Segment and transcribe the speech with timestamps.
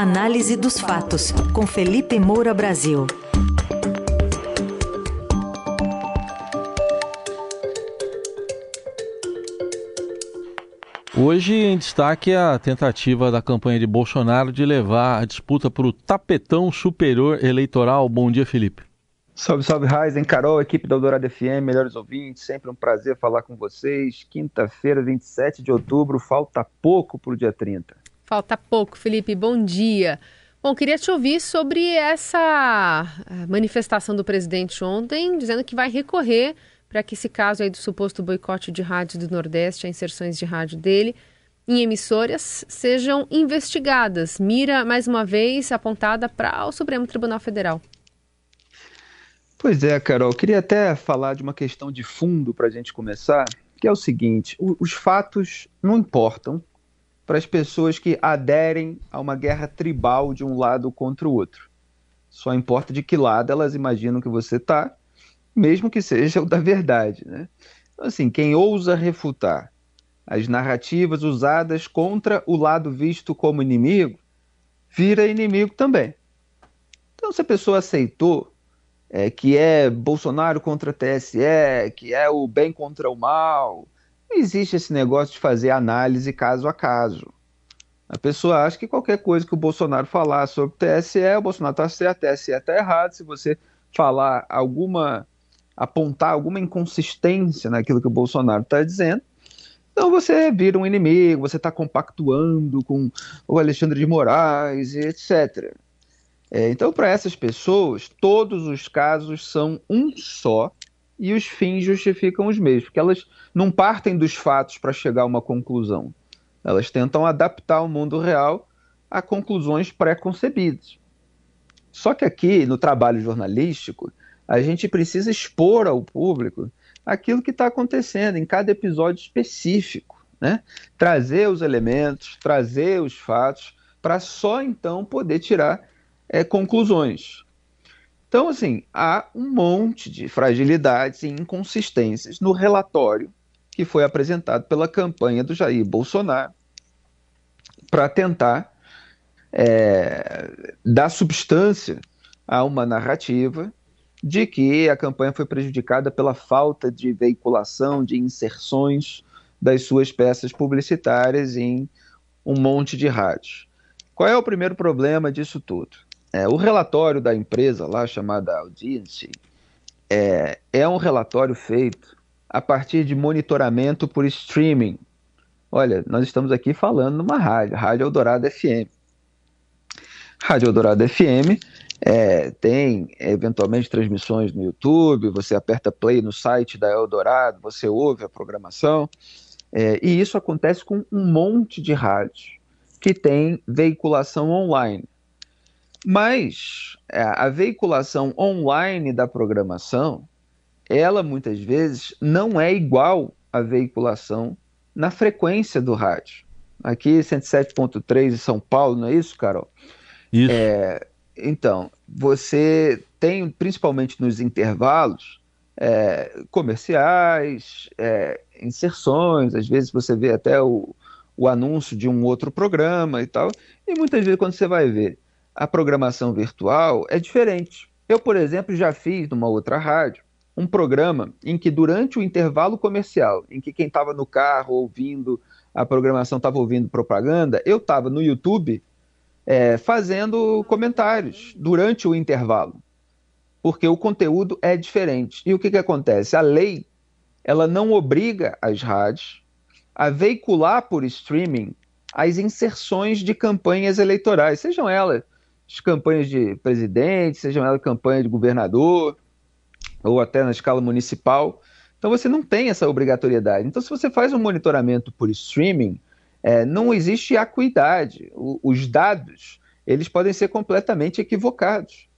[0.00, 3.04] Análise dos fatos, com Felipe Moura Brasil.
[11.16, 15.92] Hoje em destaque a tentativa da campanha de Bolsonaro de levar a disputa para o
[15.92, 18.08] tapetão superior eleitoral.
[18.08, 18.84] Bom dia, Felipe.
[19.34, 23.56] Salve, salve, Raizen, Carol, equipe da Eldorado FM, melhores ouvintes, sempre um prazer falar com
[23.56, 24.24] vocês.
[24.30, 27.96] Quinta-feira, 27 de outubro, falta pouco para o dia 30.
[28.28, 30.20] Falta pouco, Felipe, bom dia.
[30.62, 36.54] Bom, queria te ouvir sobre essa eh, manifestação do presidente ontem, dizendo que vai recorrer
[36.90, 40.44] para que esse caso aí do suposto boicote de rádio do Nordeste, a inserções de
[40.44, 41.16] rádio dele,
[41.66, 44.38] em emissoras, sejam investigadas.
[44.38, 47.80] Mira, mais uma vez, apontada para o Supremo Tribunal Federal.
[49.56, 53.46] Pois é, Carol, queria até falar de uma questão de fundo para a gente começar,
[53.80, 56.62] que é o seguinte: os fatos não importam
[57.28, 61.68] para as pessoas que aderem a uma guerra tribal de um lado contra o outro.
[62.30, 64.96] Só importa de que lado elas imaginam que você está,
[65.54, 67.22] mesmo que seja o da verdade.
[67.26, 67.46] Né?
[67.92, 69.70] Então, assim, quem ousa refutar
[70.26, 74.18] as narrativas usadas contra o lado visto como inimigo,
[74.88, 76.14] vira inimigo também.
[77.14, 78.54] Então, se a pessoa aceitou
[79.10, 83.86] é, que é Bolsonaro contra TSE, que é o bem contra o mal.
[84.30, 87.32] Existe esse negócio de fazer análise caso a caso.
[88.08, 91.72] A pessoa acha que qualquer coisa que o Bolsonaro falar sobre o TSE, o Bolsonaro
[91.72, 93.12] está certo, o TSE está errado.
[93.12, 93.58] Se você
[93.94, 95.26] falar alguma,
[95.76, 99.22] apontar alguma inconsistência naquilo que o Bolsonaro está dizendo,
[99.92, 103.10] então você vira um inimigo, você está compactuando com
[103.46, 105.74] o Alexandre de Moraes e etc.
[106.50, 110.72] É, então, para essas pessoas, todos os casos são um só
[111.18, 115.26] e os fins justificam os mesmos, porque elas não partem dos fatos para chegar a
[115.26, 116.14] uma conclusão.
[116.62, 118.68] Elas tentam adaptar o mundo real
[119.10, 120.98] a conclusões pré-concebidas.
[121.90, 124.12] Só que aqui, no trabalho jornalístico,
[124.46, 126.70] a gente precisa expor ao público
[127.04, 130.62] aquilo que está acontecendo em cada episódio específico, né?
[130.96, 135.88] trazer os elementos, trazer os fatos, para só então poder tirar
[136.28, 137.44] é, conclusões.
[138.28, 143.32] Então, assim, há um monte de fragilidades e inconsistências no relatório
[143.70, 146.52] que foi apresentado pela campanha do Jair Bolsonaro
[147.90, 148.70] para tentar
[149.52, 150.50] é,
[150.84, 152.00] dar substância
[152.46, 153.72] a uma narrativa
[154.22, 159.24] de que a campanha foi prejudicada pela falta de veiculação, de inserções
[159.62, 161.88] das suas peças publicitárias em
[162.44, 163.68] um monte de rádios.
[164.14, 166.07] Qual é o primeiro problema disso tudo?
[166.38, 169.28] É, o relatório da empresa lá, chamada Audience,
[170.08, 172.16] é, é um relatório feito
[172.48, 174.96] a partir de monitoramento por streaming.
[175.70, 178.86] Olha, nós estamos aqui falando numa rádio, Rádio Eldorado FM.
[180.40, 181.58] Rádio Eldorado FM
[182.00, 188.22] é, tem eventualmente transmissões no YouTube, você aperta play no site da Eldorado, você ouve
[188.22, 189.10] a programação,
[189.72, 192.56] é, e isso acontece com um monte de rádios
[193.00, 195.04] que tem veiculação online.
[196.10, 200.26] Mas é, a veiculação online da programação,
[200.88, 204.56] ela muitas vezes não é igual à veiculação
[204.94, 206.46] na frequência do rádio.
[206.82, 209.70] Aqui 107.3 em São Paulo, não é isso, Carol?
[210.32, 210.50] Isso.
[210.50, 215.42] É, então, você tem, principalmente nos intervalos,
[215.76, 220.94] é, comerciais, é, inserções, às vezes você vê até o,
[221.36, 223.50] o anúncio de um outro programa e tal,
[223.86, 225.18] e muitas vezes quando você vai ver
[225.58, 227.90] a programação virtual é diferente.
[228.08, 230.22] Eu, por exemplo, já fiz numa outra rádio
[230.56, 235.40] um programa em que durante o intervalo comercial, em que quem estava no carro ouvindo
[235.74, 238.80] a programação estava ouvindo propaganda, eu estava no YouTube
[239.44, 242.80] é, fazendo comentários durante o intervalo,
[243.60, 245.42] porque o conteúdo é diferente.
[245.44, 246.36] E o que, que acontece?
[246.36, 246.86] A lei
[247.42, 249.42] ela não obriga as rádios
[249.92, 251.74] a veicular por streaming
[252.12, 255.24] as inserções de campanhas eleitorais, sejam elas
[255.68, 259.18] de campanhas de presidente, sejam elas campanha de governador,
[260.02, 261.60] ou até na escala municipal.
[261.98, 263.68] Então você não tem essa obrigatoriedade.
[263.68, 266.00] Então, se você faz um monitoramento por streaming,
[266.42, 268.32] é, não existe acuidade.
[268.34, 272.08] O, os dados eles podem ser completamente equivocados.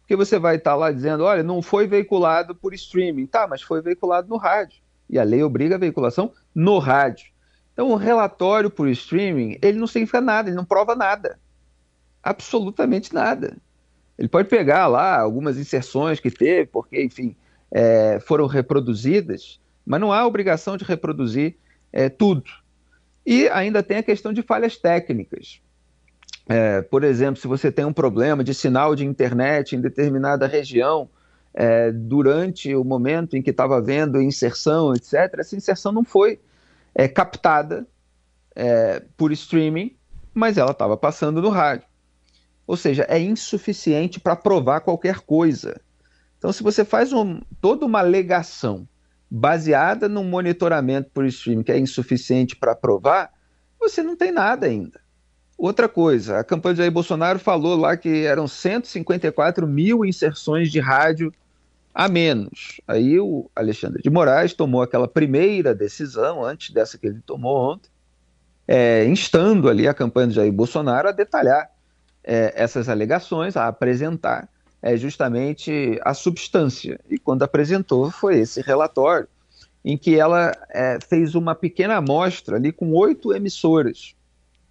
[0.00, 3.26] Porque você vai estar lá dizendo, olha, não foi veiculado por streaming.
[3.26, 4.82] Tá, mas foi veiculado no rádio.
[5.08, 7.30] E a lei obriga a veiculação no rádio.
[7.72, 11.38] Então, o relatório por streaming, ele não significa nada, ele não prova nada
[12.22, 13.56] absolutamente nada.
[14.18, 17.36] Ele pode pegar lá algumas inserções que teve, porque, enfim,
[17.70, 21.56] é, foram reproduzidas, mas não há obrigação de reproduzir
[21.92, 22.44] é, tudo.
[23.24, 25.60] E ainda tem a questão de falhas técnicas.
[26.48, 31.08] É, por exemplo, se você tem um problema de sinal de internet em determinada região,
[31.54, 36.40] é, durante o momento em que estava havendo inserção, etc., essa inserção não foi
[36.94, 37.86] é, captada
[38.54, 39.96] é, por streaming,
[40.32, 41.87] mas ela estava passando no rádio.
[42.68, 45.80] Ou seja, é insuficiente para provar qualquer coisa.
[46.36, 48.86] Então, se você faz um, toda uma alegação
[49.30, 53.32] baseada num monitoramento por streaming que é insuficiente para provar,
[53.80, 55.00] você não tem nada ainda.
[55.56, 60.78] Outra coisa, a campanha de Jair Bolsonaro falou lá que eram 154 mil inserções de
[60.78, 61.32] rádio
[61.94, 62.82] a menos.
[62.86, 67.90] Aí o Alexandre de Moraes tomou aquela primeira decisão, antes dessa que ele tomou ontem,
[68.68, 71.70] é, instando ali a campanha de Jair Bolsonaro a detalhar
[72.24, 74.48] é, essas alegações, a apresentar
[74.82, 77.00] é, justamente a substância.
[77.08, 79.28] E quando apresentou, foi esse relatório,
[79.84, 84.14] em que ela é, fez uma pequena amostra ali com oito emissoras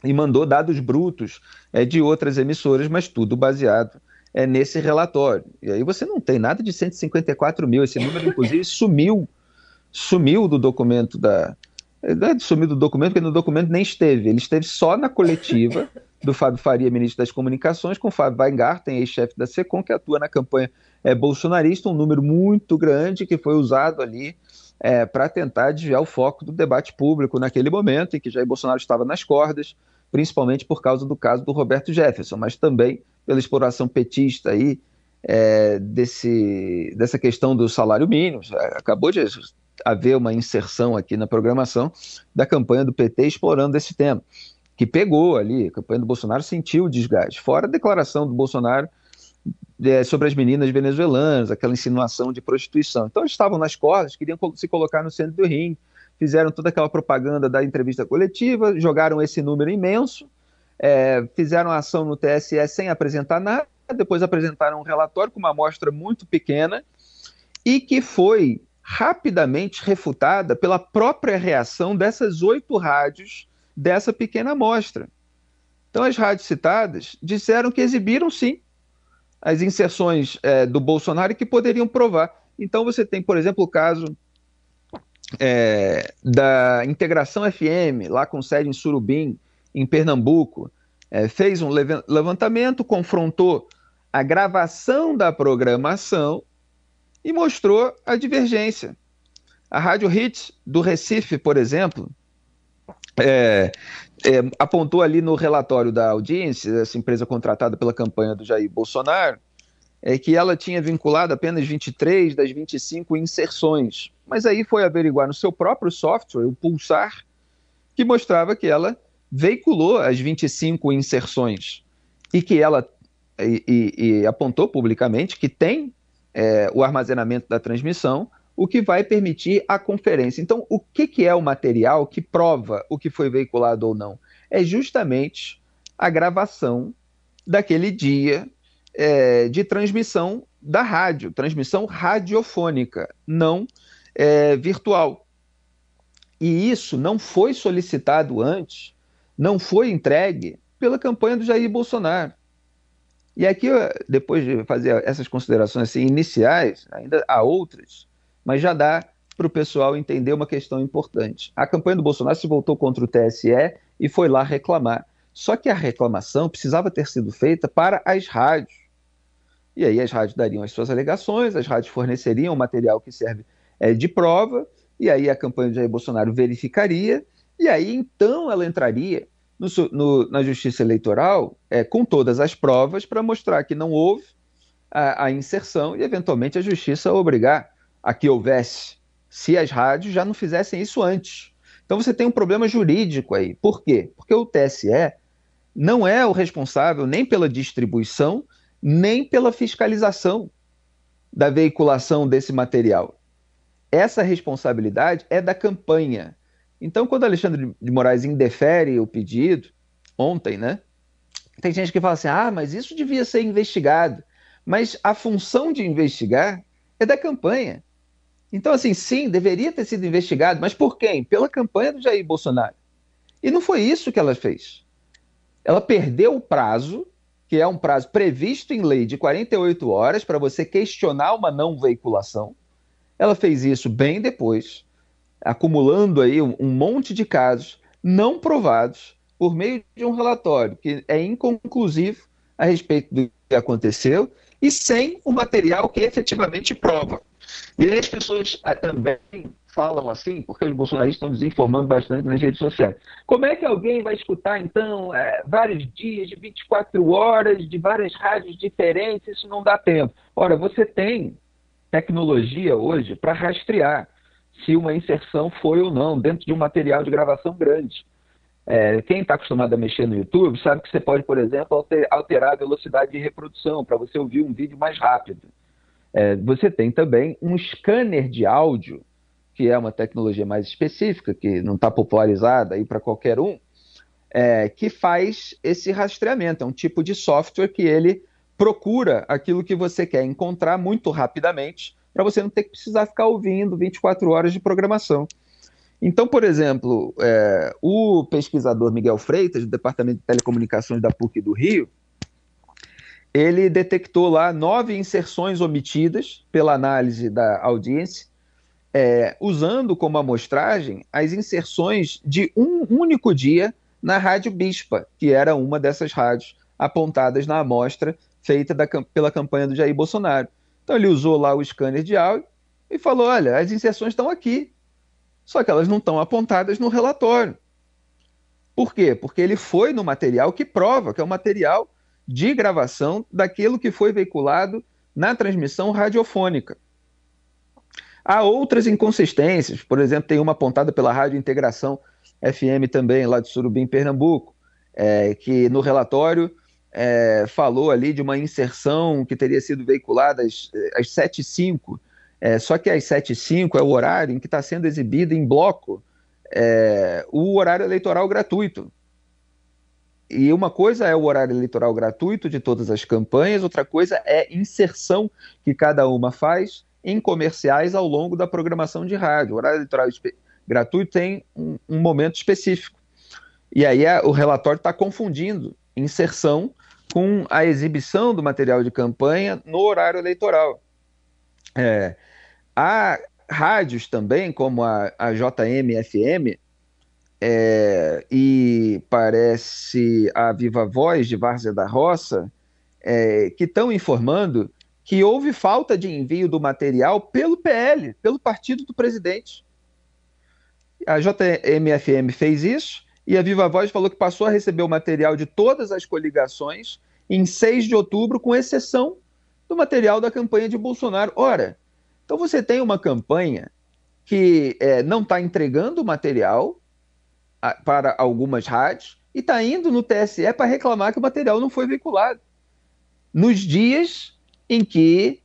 [0.04, 1.42] e mandou dados brutos
[1.74, 4.00] é, de outras emissoras, mas tudo baseado
[4.34, 5.46] é, nesse relatório.
[5.62, 9.28] E aí você não tem nada de 154 mil, esse número, inclusive, sumiu,
[9.92, 11.56] sumiu do documento da.
[12.04, 15.90] Não é sumiu do documento, porque no documento nem esteve, ele esteve só na coletiva
[16.28, 20.28] do Fábio Faria, ministro das Comunicações, com Fábio Weingarten, ex-chefe da SECOM, que atua na
[20.28, 20.70] campanha
[21.02, 24.36] é, bolsonarista, um número muito grande que foi usado ali
[24.78, 28.78] é, para tentar desviar o foco do debate público naquele momento em que Jair Bolsonaro
[28.78, 29.74] estava nas cordas,
[30.12, 34.82] principalmente por causa do caso do Roberto Jefferson, mas também pela exploração petista aí
[35.24, 38.42] é, desse, dessa questão do salário mínimo.
[38.76, 39.22] Acabou de
[39.86, 41.90] haver uma inserção aqui na programação
[42.36, 44.22] da campanha do PT explorando esse tema,
[44.78, 48.88] que pegou ali, a campanha do Bolsonaro sentiu o desgaste, fora a declaração do Bolsonaro
[49.84, 53.08] é, sobre as meninas venezuelanas, aquela insinuação de prostituição.
[53.08, 55.80] Então eles estavam nas cordas, queriam se colocar no centro do ringue,
[56.20, 60.30] fizeram toda aquela propaganda da entrevista coletiva, jogaram esse número imenso,
[60.78, 65.50] é, fizeram a ação no TSE sem apresentar nada, depois apresentaram um relatório com uma
[65.50, 66.84] amostra muito pequena
[67.66, 73.48] e que foi rapidamente refutada pela própria reação dessas oito rádios
[73.78, 75.08] dessa pequena amostra.
[75.92, 78.60] Então, as rádios citadas disseram que exibiram sim
[79.40, 82.34] as inserções é, do Bolsonaro que poderiam provar.
[82.58, 84.18] Então, você tem, por exemplo, o caso
[85.40, 89.38] é, da Integração FM, lá com sede em Surubim,
[89.76, 90.72] em Pernambuco,
[91.12, 93.68] é, fez um levantamento, confrontou
[94.12, 96.42] a gravação da programação
[97.24, 98.98] e mostrou a divergência.
[99.70, 102.10] A Rádio Hits do Recife, por exemplo,
[103.20, 103.72] é,
[104.26, 109.40] é, apontou ali no relatório da audiência, essa empresa contratada pela campanha do Jair Bolsonaro,
[110.02, 114.12] é que ela tinha vinculado apenas 23 das 25 inserções.
[114.26, 117.26] Mas aí foi averiguar no seu próprio software, o Pulsar,
[117.96, 118.96] que mostrava que ela
[119.32, 121.84] veiculou as 25 inserções
[122.34, 122.88] e que ela
[123.40, 125.94] e, e, e apontou publicamente que tem
[126.34, 130.42] é, o armazenamento da transmissão, o que vai permitir a conferência.
[130.42, 134.18] Então, o que, que é o material que prova o que foi veiculado ou não?
[134.50, 135.62] É justamente
[135.96, 136.92] a gravação
[137.46, 138.50] daquele dia
[138.96, 143.68] é, de transmissão da rádio, transmissão radiofônica, não
[144.16, 145.28] é, virtual.
[146.42, 148.96] E isso não foi solicitado antes,
[149.38, 152.34] não foi entregue pela campanha do Jair Bolsonaro.
[153.36, 153.68] E aqui,
[154.10, 158.08] depois de fazer essas considerações assim, iniciais, ainda há outras,
[158.48, 159.04] mas já dá
[159.36, 161.52] para o pessoal entender uma questão importante.
[161.54, 163.52] A campanha do Bolsonaro se voltou contra o TSE
[164.00, 165.06] e foi lá reclamar.
[165.34, 168.74] Só que a reclamação precisava ter sido feita para as rádios.
[169.76, 173.46] E aí as rádios dariam as suas alegações, as rádios forneceriam o material que serve
[173.82, 174.66] é, de prova,
[174.98, 177.26] e aí a campanha de Jair Bolsonaro verificaria,
[177.60, 179.28] e aí então ela entraria
[179.60, 184.24] no, no, na justiça eleitoral é, com todas as provas para mostrar que não houve
[184.90, 187.76] a, a, inserção e eventualmente a justiça obrigar
[188.08, 188.96] a que houvesse,
[189.30, 191.52] se as rádios já não fizessem isso antes.
[191.86, 193.54] Então você tem um problema jurídico aí.
[193.56, 194.14] Por quê?
[194.16, 195.12] Porque o TSE
[195.76, 198.46] não é o responsável nem pela distribuição
[198.82, 200.50] nem pela fiscalização
[201.34, 203.20] da veiculação desse material.
[203.92, 206.34] Essa responsabilidade é da campanha.
[206.80, 209.68] Então, quando Alexandre de Moraes indefere o pedido,
[210.18, 210.80] ontem, né?
[211.60, 214.24] Tem gente que fala assim: ah, mas isso devia ser investigado.
[214.66, 216.64] Mas a função de investigar
[216.98, 217.84] é da campanha.
[218.52, 221.24] Então, assim, sim, deveria ter sido investigado, mas por quem?
[221.24, 222.76] Pela campanha do Jair Bolsonaro.
[223.44, 224.86] E não foi isso que ela fez.
[225.64, 227.06] Ela perdeu o prazo
[227.48, 231.80] que é um prazo previsto em lei de 48 horas para você questionar uma não
[231.80, 232.56] veiculação.
[233.18, 234.86] Ela fez isso bem depois,
[235.42, 241.22] acumulando aí um monte de casos não provados por meio de um relatório que é
[241.24, 242.28] inconclusivo
[242.58, 247.22] a respeito do que aconteceu e sem o material que efetivamente prova.
[247.78, 249.20] E aí as pessoas ah, também
[249.74, 252.96] falam assim, porque os bolsonaristas estão desinformando bastante nas redes sociais.
[253.28, 258.14] Como é que alguém vai escutar, então, é, vários dias, de 24 horas, de várias
[258.16, 259.28] rádios diferentes?
[259.28, 260.16] Isso não dá tempo.
[260.36, 261.38] Ora, você tem
[261.92, 264.10] tecnologia hoje para rastrear
[264.66, 268.04] se uma inserção foi ou não dentro de um material de gravação grande.
[268.70, 272.52] É, quem está acostumado a mexer no YouTube sabe que você pode, por exemplo, alterar
[272.52, 275.48] a velocidade de reprodução para você ouvir um vídeo mais rápido.
[276.14, 279.02] É, você tem também um scanner de áudio,
[279.56, 283.58] que é uma tecnologia mais específica, que não está popularizada aí para qualquer um,
[284.30, 286.66] é, que faz esse rastreamento.
[286.66, 288.22] É um tipo de software que ele
[288.58, 293.28] procura aquilo que você quer encontrar muito rapidamente, para você não ter que precisar ficar
[293.28, 295.26] ouvindo 24 horas de programação.
[296.02, 301.54] Então, por exemplo, é, o pesquisador Miguel Freitas, do Departamento de Telecomunicações da PUC do
[301.54, 301.90] Rio,
[303.34, 308.28] ele detectou lá nove inserções omitidas pela análise da audiência,
[308.94, 315.56] é, usando como amostragem as inserções de um único dia na Rádio Bispa, que era
[315.56, 320.48] uma dessas rádios apontadas na amostra feita da, pela campanha do Jair Bolsonaro.
[320.84, 322.48] Então ele usou lá o scanner de áudio
[322.90, 324.72] e falou: olha, as inserções estão aqui,
[325.48, 327.58] só que elas não estão apontadas no relatório.
[328.76, 329.16] Por quê?
[329.16, 331.90] Porque ele foi no material que prova, que é o material
[332.28, 334.84] de gravação daquilo que foi veiculado
[335.16, 336.78] na transmissão radiofônica.
[338.26, 341.98] Há outras inconsistências, por exemplo, tem uma apontada pela Rádio Integração
[342.44, 344.54] FM também, lá de Surubim, Pernambuco,
[344.94, 346.54] é, que no relatório
[346.92, 351.98] é, falou ali de uma inserção que teria sido veiculada às, às 7h05,
[352.40, 356.04] é, só que às 7h05 é o horário em que está sendo exibido em bloco
[356.52, 358.92] é, o horário eleitoral gratuito.
[360.30, 364.54] E uma coisa é o horário eleitoral gratuito de todas as campanhas, outra coisa é
[364.54, 365.32] inserção
[365.64, 369.56] que cada uma faz em comerciais ao longo da programação de rádio.
[369.56, 370.08] O horário eleitoral
[370.68, 373.00] gratuito tem um, um momento específico.
[373.74, 376.74] E aí é, o relatório está confundindo inserção
[377.14, 380.82] com a exibição do material de campanha no horário eleitoral.
[381.74, 382.16] É,
[382.78, 383.20] há
[383.50, 386.60] rádios também, como a, a JM-FM,
[387.42, 392.52] é, e parece a Viva Voz de Várzea da Roça,
[393.02, 394.72] é, que estão informando
[395.04, 399.66] que houve falta de envio do material pelo PL, pelo partido do presidente.
[401.08, 405.36] A JMFM fez isso e a Viva Voz falou que passou a receber o material
[405.36, 409.18] de todas as coligações em 6 de outubro, com exceção
[409.68, 411.32] do material da campanha de Bolsonaro.
[411.36, 411.78] Ora,
[412.28, 413.72] então você tem uma campanha
[414.26, 416.78] que é, não está entregando material
[417.62, 421.70] a, para algumas rádios e está indo no TSE para reclamar que o material não
[421.70, 422.42] foi veiculado.
[423.34, 425.42] Nos dias em que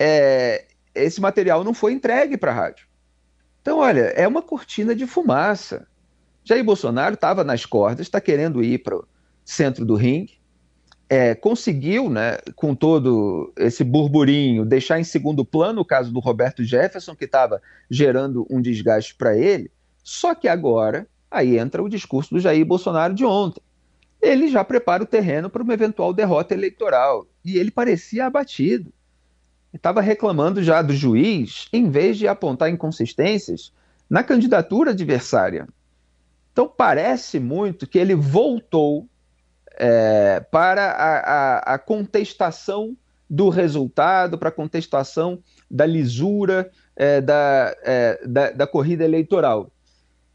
[0.00, 2.86] é, esse material não foi entregue para a rádio.
[3.60, 5.86] Então, olha, é uma cortina de fumaça.
[6.42, 9.06] Jair Bolsonaro estava nas cordas, está querendo ir para o
[9.44, 10.40] centro do ringue,
[11.12, 16.64] é, conseguiu, né, com todo esse burburinho, deixar em segundo plano o caso do Roberto
[16.64, 19.70] Jefferson, que estava gerando um desgaste para ele.
[20.02, 23.60] Só que agora, aí entra o discurso do Jair Bolsonaro de ontem.
[24.22, 27.26] Ele já prepara o terreno para uma eventual derrota eleitoral.
[27.44, 28.90] E ele parecia abatido.
[29.70, 33.70] Estava reclamando já do juiz, em vez de apontar inconsistências
[34.08, 35.68] na candidatura adversária.
[36.52, 39.06] Então parece muito que ele voltou
[39.84, 42.96] é, para a, a, a, contestação
[43.28, 49.72] do resultado, para a contestação da lisura é, da, é, da, da, corrida eleitoral.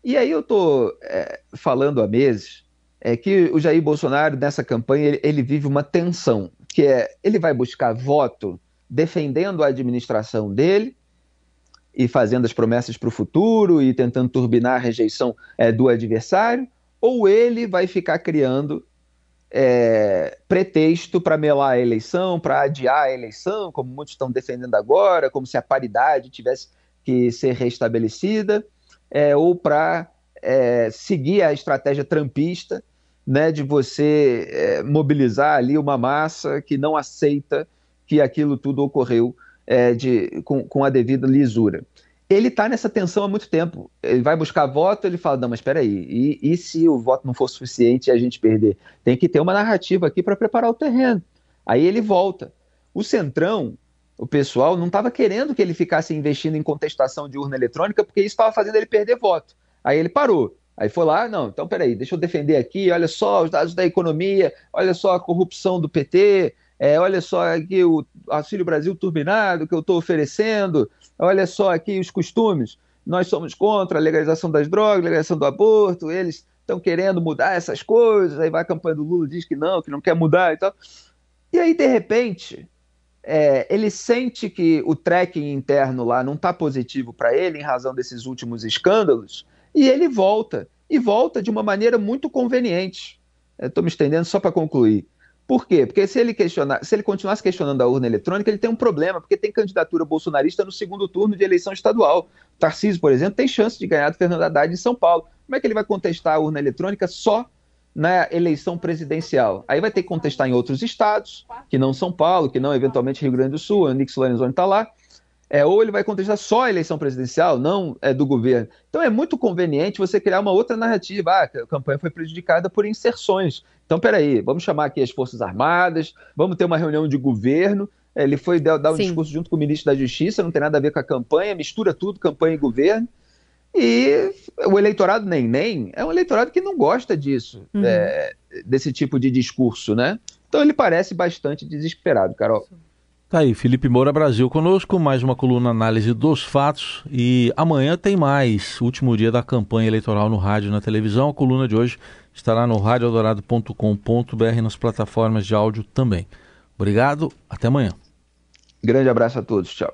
[0.04, 2.66] E aí eu estou é, falando há meses
[3.00, 7.40] é, que o Jair Bolsonaro, nessa campanha, ele, ele vive uma tensão, que é ele
[7.40, 10.94] vai buscar voto defendendo a administração dele,
[11.96, 16.68] e fazendo as promessas para o futuro e tentando turbinar a rejeição é, do adversário,
[17.00, 18.86] ou ele vai ficar criando
[19.50, 25.30] é, pretexto para melar a eleição, para adiar a eleição, como muitos estão defendendo agora,
[25.30, 26.70] como se a paridade tivesse
[27.04, 28.66] que ser restabelecida,
[29.10, 30.12] é, ou para
[30.42, 32.84] é, seguir a estratégia trampista
[33.26, 37.68] né, de você é, mobilizar ali uma massa que não aceita
[38.06, 39.36] que aquilo tudo ocorreu
[39.66, 41.84] é, de, com, com a devida lisura
[42.30, 43.90] ele está nessa tensão há muito tempo.
[44.04, 47.26] Ele vai buscar voto, ele fala, não, mas espera aí, e, e se o voto
[47.26, 48.78] não for suficiente e a gente perder?
[49.04, 51.22] Tem que ter uma narrativa aqui para preparar o terreno.
[51.66, 52.54] Aí ele volta.
[52.94, 53.78] O Centrão,
[54.18, 58.22] o pessoal, não estava querendo que ele ficasse investindo em contestação de urna eletrônica, porque
[58.22, 59.56] isso estava fazendo ele perder voto.
[59.84, 60.58] Aí ele parou.
[60.76, 63.84] Aí foi lá, não, então peraí, deixa eu defender aqui, olha só os dados da
[63.84, 69.68] economia, olha só a corrupção do PT, é, olha só aqui o Auxílio Brasil turbinado
[69.68, 72.78] que eu estou oferecendo, olha só aqui os costumes.
[73.06, 77.82] Nós somos contra a legalização das drogas, legalização do aborto, eles estão querendo mudar essas
[77.82, 80.58] coisas, aí vai a campanha do Lula, diz que não, que não quer mudar e
[80.58, 80.74] tal.
[81.54, 82.68] E aí, de repente,
[83.24, 87.96] é, ele sente que o tracking interno lá não está positivo para ele em razão
[87.96, 90.68] desses últimos escândalos, e ele volta.
[90.90, 93.20] E volta de uma maneira muito conveniente.
[93.60, 95.06] Estou me estendendo só para concluir.
[95.48, 95.86] Por quê?
[95.86, 99.22] Porque se ele, questionar, se ele continuasse questionando a urna eletrônica, ele tem um problema,
[99.22, 102.28] porque tem candidatura bolsonarista no segundo turno de eleição estadual.
[102.60, 105.24] Tarcísio, por exemplo, tem chance de ganhar do Fernando Haddad em São Paulo.
[105.46, 107.46] Como é que ele vai contestar a urna eletrônica só
[107.96, 109.64] na eleição presidencial?
[109.70, 113.22] Aí vai ter que contestar em outros estados, que não São Paulo, que não eventualmente
[113.22, 114.92] Rio Grande do Sul, o Nix Lorenzoni está lá.
[115.50, 118.68] É, ou ele vai contestar só a eleição presidencial, não é do governo.
[118.90, 121.32] Então é muito conveniente você criar uma outra narrativa.
[121.32, 123.64] Ah, a campanha foi prejudicada por inserções.
[123.86, 127.90] Então, peraí, vamos chamar aqui as Forças Armadas, vamos ter uma reunião de governo.
[128.14, 129.04] É, ele foi dar, um Sim.
[129.04, 131.56] discurso junto com o ministro da Justiça, não tem nada a ver com a campanha,
[131.56, 133.08] mistura tudo, campanha e governo.
[133.74, 134.34] E
[134.66, 137.84] o eleitorado nem nem é um eleitorado que não gosta disso, uhum.
[137.86, 138.34] é,
[138.66, 140.20] desse tipo de discurso, né?
[140.50, 142.68] Então ele parece bastante desesperado, Carol.
[143.30, 148.16] Tá aí, Felipe Moura Brasil conosco, mais uma coluna análise dos fatos e amanhã tem
[148.16, 151.28] mais, último dia da campanha eleitoral no rádio e na televisão.
[151.28, 151.98] A coluna de hoje
[152.34, 156.26] estará no radioeldorado.com.br nas plataformas de áudio também.
[156.78, 157.92] Obrigado, até amanhã.
[158.82, 159.94] Grande abraço a todos, tchau.